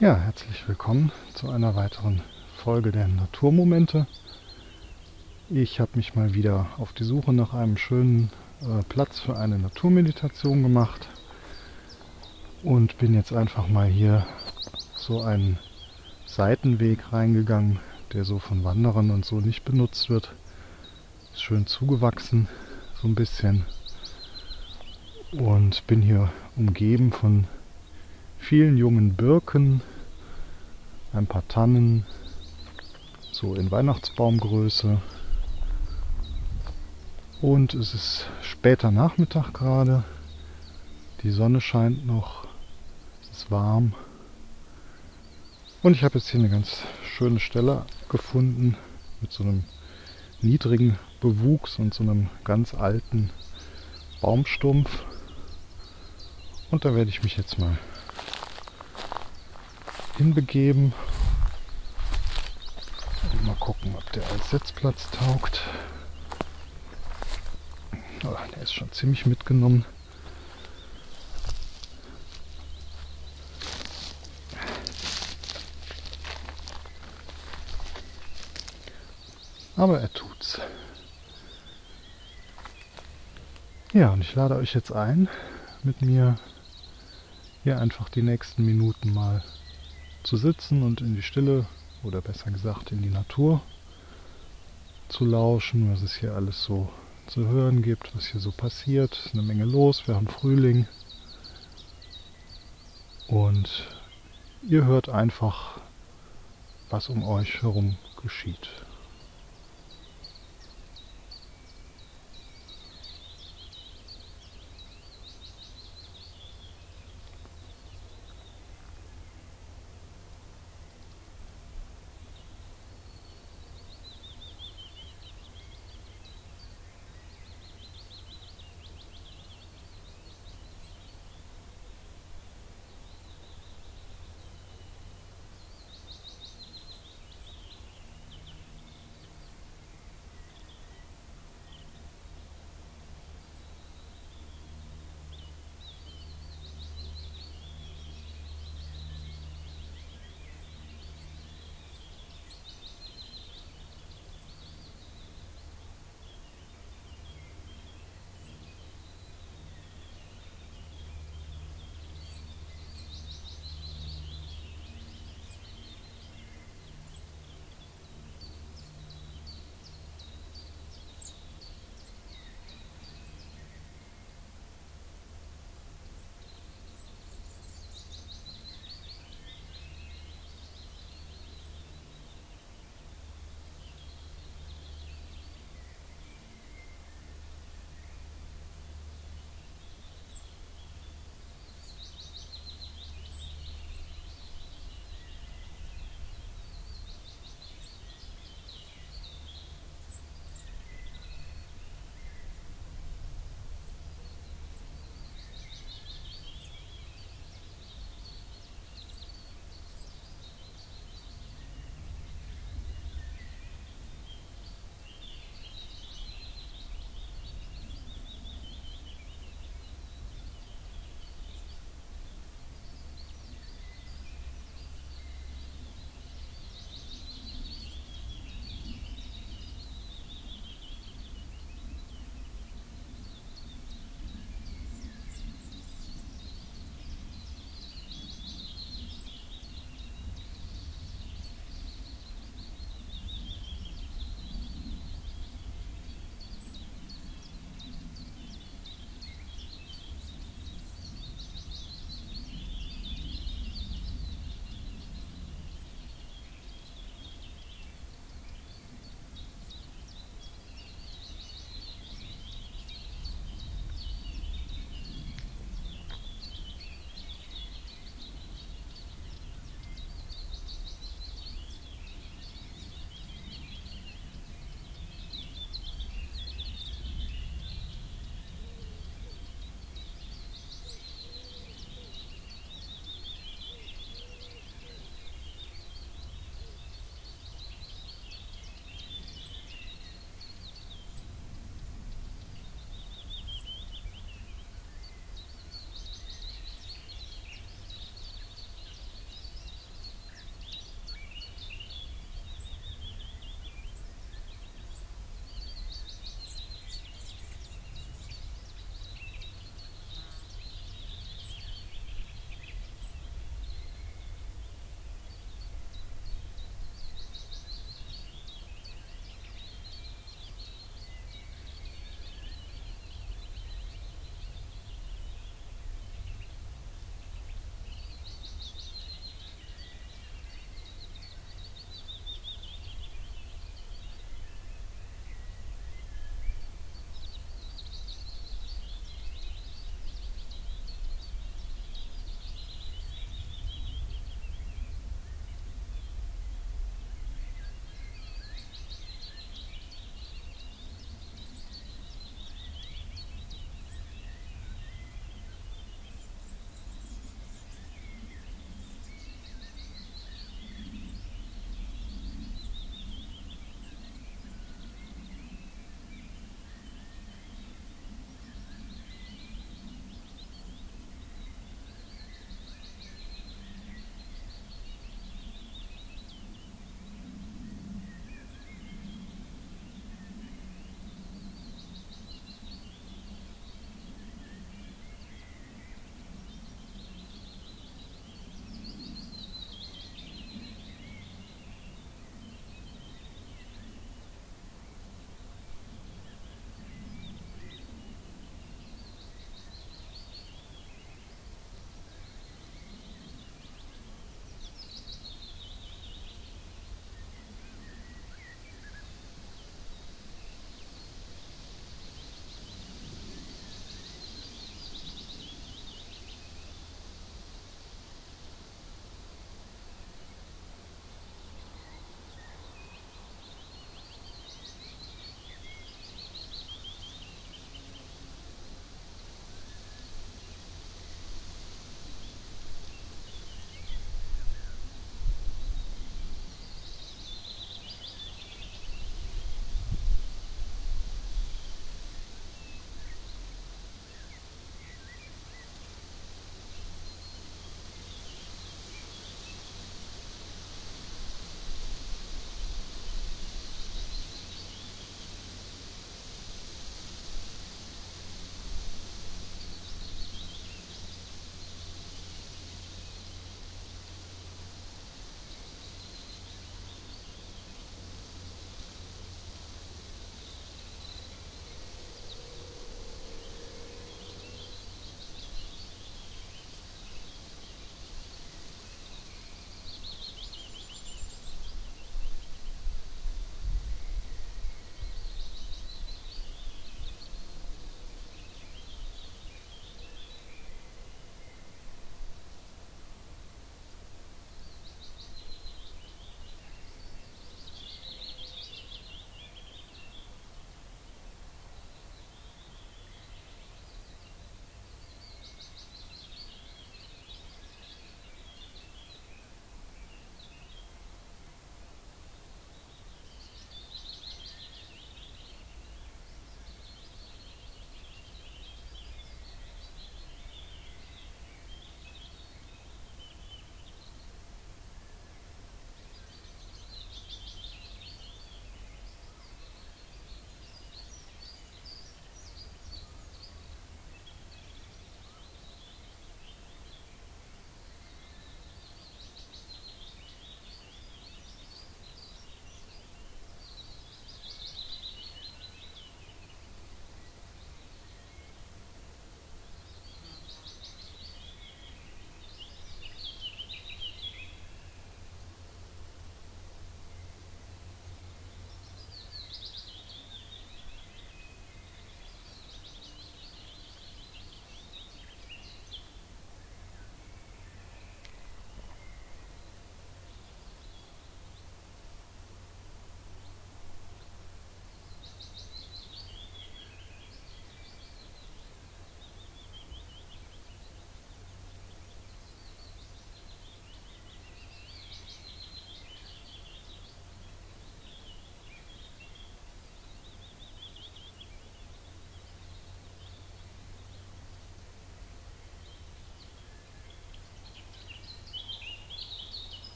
Ja, 0.00 0.14
herzlich 0.14 0.68
willkommen 0.68 1.10
zu 1.34 1.50
einer 1.50 1.74
weiteren 1.74 2.22
Folge 2.54 2.92
der 2.92 3.08
Naturmomente. 3.08 4.06
Ich 5.50 5.80
habe 5.80 5.90
mich 5.96 6.14
mal 6.14 6.34
wieder 6.34 6.68
auf 6.78 6.92
die 6.92 7.02
Suche 7.02 7.32
nach 7.32 7.52
einem 7.52 7.76
schönen 7.76 8.30
äh, 8.60 8.84
Platz 8.88 9.18
für 9.18 9.36
eine 9.36 9.58
Naturmeditation 9.58 10.62
gemacht 10.62 11.08
und 12.62 12.96
bin 12.98 13.12
jetzt 13.12 13.32
einfach 13.32 13.66
mal 13.66 13.88
hier 13.88 14.24
so 14.94 15.20
einen 15.20 15.58
Seitenweg 16.26 17.12
reingegangen, 17.12 17.80
der 18.12 18.22
so 18.22 18.38
von 18.38 18.62
Wanderern 18.62 19.10
und 19.10 19.24
so 19.24 19.40
nicht 19.40 19.64
benutzt 19.64 20.10
wird. 20.10 20.32
Ist 21.32 21.42
schön 21.42 21.66
zugewachsen, 21.66 22.46
so 23.02 23.08
ein 23.08 23.16
bisschen. 23.16 23.66
Und 25.32 25.84
bin 25.88 26.02
hier 26.02 26.30
umgeben 26.54 27.10
von 27.10 27.48
vielen 28.38 28.76
jungen 28.76 29.14
Birken, 29.14 29.82
ein 31.12 31.26
paar 31.26 31.46
Tannen, 31.48 32.06
so 33.32 33.54
in 33.54 33.70
Weihnachtsbaumgröße. 33.70 35.00
Und 37.40 37.74
es 37.74 37.94
ist 37.94 38.26
später 38.42 38.90
Nachmittag 38.90 39.52
gerade. 39.52 40.02
Die 41.22 41.30
Sonne 41.30 41.60
scheint 41.60 42.06
noch. 42.06 42.46
Es 43.22 43.38
ist 43.38 43.50
warm. 43.50 43.94
Und 45.82 45.92
ich 45.92 46.02
habe 46.02 46.18
jetzt 46.18 46.30
hier 46.30 46.40
eine 46.40 46.48
ganz 46.48 46.82
schöne 47.04 47.38
Stelle 47.40 47.84
gefunden 48.08 48.76
mit 49.20 49.30
so 49.30 49.44
einem 49.44 49.64
niedrigen 50.40 50.98
Bewuchs 51.20 51.78
und 51.78 51.94
so 51.94 52.02
einem 52.02 52.28
ganz 52.44 52.74
alten 52.74 53.30
Baumstumpf. 54.20 55.04
Und 56.70 56.84
da 56.84 56.94
werde 56.94 57.10
ich 57.10 57.22
mich 57.22 57.36
jetzt 57.36 57.58
mal 57.58 57.78
hinbegeben. 60.18 60.92
Und 63.32 63.46
mal 63.46 63.54
gucken, 63.54 63.94
ob 63.96 64.12
der 64.12 64.28
als 64.30 64.50
Sitzplatz 64.50 65.08
taugt. 65.10 65.62
Oh, 68.24 68.36
der 68.54 68.62
ist 68.62 68.74
schon 68.74 68.90
ziemlich 68.90 69.26
mitgenommen. 69.26 69.84
Aber 79.76 80.00
er 80.00 80.12
tut's. 80.12 80.60
Ja, 83.92 84.10
und 84.10 84.22
ich 84.22 84.34
lade 84.34 84.56
euch 84.56 84.74
jetzt 84.74 84.90
ein, 84.90 85.28
mit 85.84 86.02
mir 86.02 86.36
hier 87.62 87.78
einfach 87.78 88.08
die 88.08 88.22
nächsten 88.22 88.64
Minuten 88.64 89.14
mal 89.14 89.44
zu 90.22 90.36
sitzen 90.36 90.82
und 90.82 91.00
in 91.00 91.14
die 91.14 91.22
Stille 91.22 91.66
oder 92.02 92.20
besser 92.20 92.50
gesagt 92.50 92.92
in 92.92 93.02
die 93.02 93.10
Natur 93.10 93.60
zu 95.08 95.24
lauschen, 95.24 95.92
was 95.92 96.02
es 96.02 96.14
hier 96.14 96.34
alles 96.34 96.62
so 96.62 96.88
zu 97.26 97.46
hören 97.46 97.82
gibt, 97.82 98.14
was 98.14 98.26
hier 98.26 98.40
so 98.40 98.50
passiert. 98.50 99.12
Es 99.14 99.26
ist 99.26 99.34
eine 99.34 99.42
Menge 99.42 99.64
los, 99.64 100.06
wir 100.06 100.14
haben 100.14 100.28
Frühling 100.28 100.86
und 103.26 103.88
ihr 104.62 104.84
hört 104.84 105.08
einfach, 105.08 105.80
was 106.90 107.08
um 107.08 107.22
euch 107.24 107.62
herum 107.62 107.96
geschieht. 108.22 108.68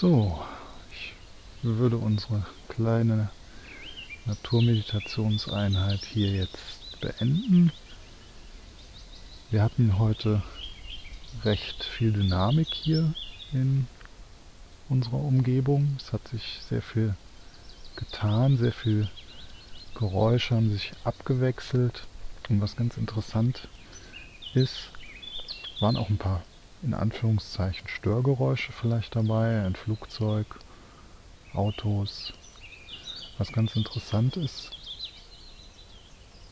So, 0.00 0.38
ich 0.92 1.12
würde 1.64 1.96
unsere 1.96 2.46
kleine 2.68 3.30
Naturmeditationseinheit 4.26 6.04
hier 6.04 6.30
jetzt 6.30 7.00
beenden. 7.00 7.72
Wir 9.50 9.64
hatten 9.64 9.98
heute 9.98 10.40
recht 11.42 11.82
viel 11.82 12.12
Dynamik 12.12 12.68
hier 12.72 13.12
in 13.52 13.88
unserer 14.88 15.18
Umgebung. 15.18 15.96
Es 15.98 16.12
hat 16.12 16.28
sich 16.28 16.60
sehr 16.68 16.80
viel 16.80 17.16
getan, 17.96 18.56
sehr 18.56 18.70
viel 18.70 19.08
Geräusche 19.96 20.54
haben 20.54 20.70
sich 20.70 20.92
abgewechselt. 21.02 22.04
Und 22.48 22.60
was 22.60 22.76
ganz 22.76 22.96
interessant 22.96 23.66
ist, 24.54 24.90
waren 25.80 25.96
auch 25.96 26.08
ein 26.08 26.18
paar 26.18 26.44
in 26.82 26.94
Anführungszeichen 26.94 27.88
Störgeräusche 27.88 28.72
vielleicht 28.72 29.16
dabei, 29.16 29.64
ein 29.64 29.74
Flugzeug, 29.74 30.58
Autos. 31.52 32.32
Was 33.38 33.52
ganz 33.52 33.76
interessant 33.76 34.36
ist, 34.36 34.70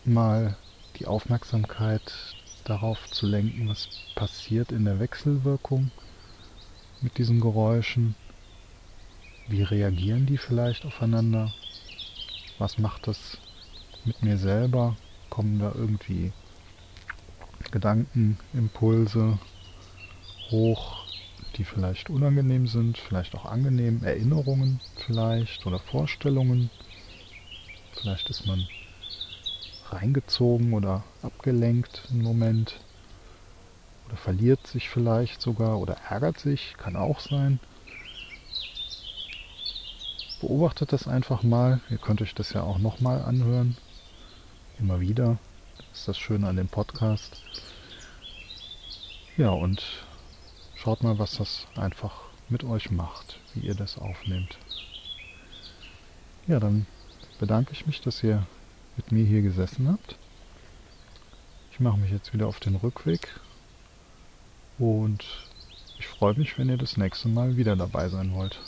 mal 0.04 0.56
die 0.98 1.06
Aufmerksamkeit 1.06 2.12
darauf 2.64 3.08
zu 3.10 3.26
lenken, 3.26 3.68
was 3.68 3.88
passiert 4.14 4.72
in 4.72 4.84
der 4.84 4.98
Wechselwirkung 4.98 5.90
mit 7.00 7.18
diesen 7.18 7.40
Geräuschen. 7.40 8.14
Wie 9.48 9.62
reagieren 9.62 10.26
die 10.26 10.38
vielleicht 10.38 10.84
aufeinander? 10.84 11.52
Was 12.58 12.78
macht 12.78 13.06
das 13.06 13.38
mit 14.04 14.22
mir 14.22 14.38
selber? 14.38 14.96
Kommen 15.30 15.58
da 15.58 15.72
irgendwie 15.74 16.32
Gedanken, 17.70 18.38
Impulse 18.54 19.38
hoch, 20.50 21.04
die 21.56 21.64
vielleicht 21.64 22.10
unangenehm 22.10 22.66
sind, 22.66 22.98
vielleicht 22.98 23.34
auch 23.34 23.44
angenehm, 23.44 24.02
Erinnerungen 24.04 24.80
vielleicht 24.96 25.66
oder 25.66 25.78
Vorstellungen. 25.78 26.70
Vielleicht 27.92 28.28
ist 28.30 28.46
man 28.46 28.66
reingezogen 29.90 30.72
oder 30.72 31.02
abgelenkt 31.22 32.02
im 32.10 32.22
Moment 32.22 32.80
oder 34.06 34.16
verliert 34.16 34.66
sich 34.66 34.88
vielleicht 34.88 35.40
sogar 35.40 35.78
oder 35.78 35.96
ärgert 36.08 36.38
sich, 36.38 36.74
kann 36.76 36.96
auch 36.96 37.20
sein. 37.20 37.60
Beobachtet 40.40 40.92
das 40.92 41.08
einfach 41.08 41.42
mal. 41.42 41.80
Ihr 41.88 41.98
könnt 41.98 42.20
euch 42.20 42.34
das 42.34 42.52
ja 42.52 42.62
auch 42.62 42.78
nochmal 42.78 43.22
anhören. 43.22 43.76
Immer 44.78 45.00
wieder. 45.00 45.38
Das 45.78 46.00
ist 46.00 46.08
das 46.08 46.18
Schöne 46.18 46.46
an 46.46 46.56
dem 46.56 46.68
Podcast. 46.68 47.42
Ja, 49.36 49.50
und 49.50 50.05
schaut 50.86 51.02
mal, 51.02 51.18
was 51.18 51.38
das 51.38 51.66
einfach 51.74 52.12
mit 52.48 52.62
euch 52.62 52.92
macht, 52.92 53.40
wie 53.54 53.66
ihr 53.66 53.74
das 53.74 53.98
aufnehmt. 53.98 54.56
Ja, 56.46 56.60
dann 56.60 56.86
bedanke 57.40 57.72
ich 57.72 57.88
mich, 57.88 58.00
dass 58.02 58.22
ihr 58.22 58.46
mit 58.96 59.10
mir 59.10 59.24
hier 59.24 59.42
gesessen 59.42 59.88
habt. 59.88 60.14
Ich 61.72 61.80
mache 61.80 61.98
mich 61.98 62.12
jetzt 62.12 62.32
wieder 62.32 62.46
auf 62.46 62.60
den 62.60 62.76
Rückweg 62.76 63.34
und 64.78 65.24
ich 65.98 66.06
freue 66.06 66.34
mich, 66.34 66.56
wenn 66.56 66.68
ihr 66.68 66.78
das 66.78 66.96
nächste 66.96 67.26
Mal 67.26 67.56
wieder 67.56 67.74
dabei 67.74 68.08
sein 68.08 68.32
wollt. 68.32 68.60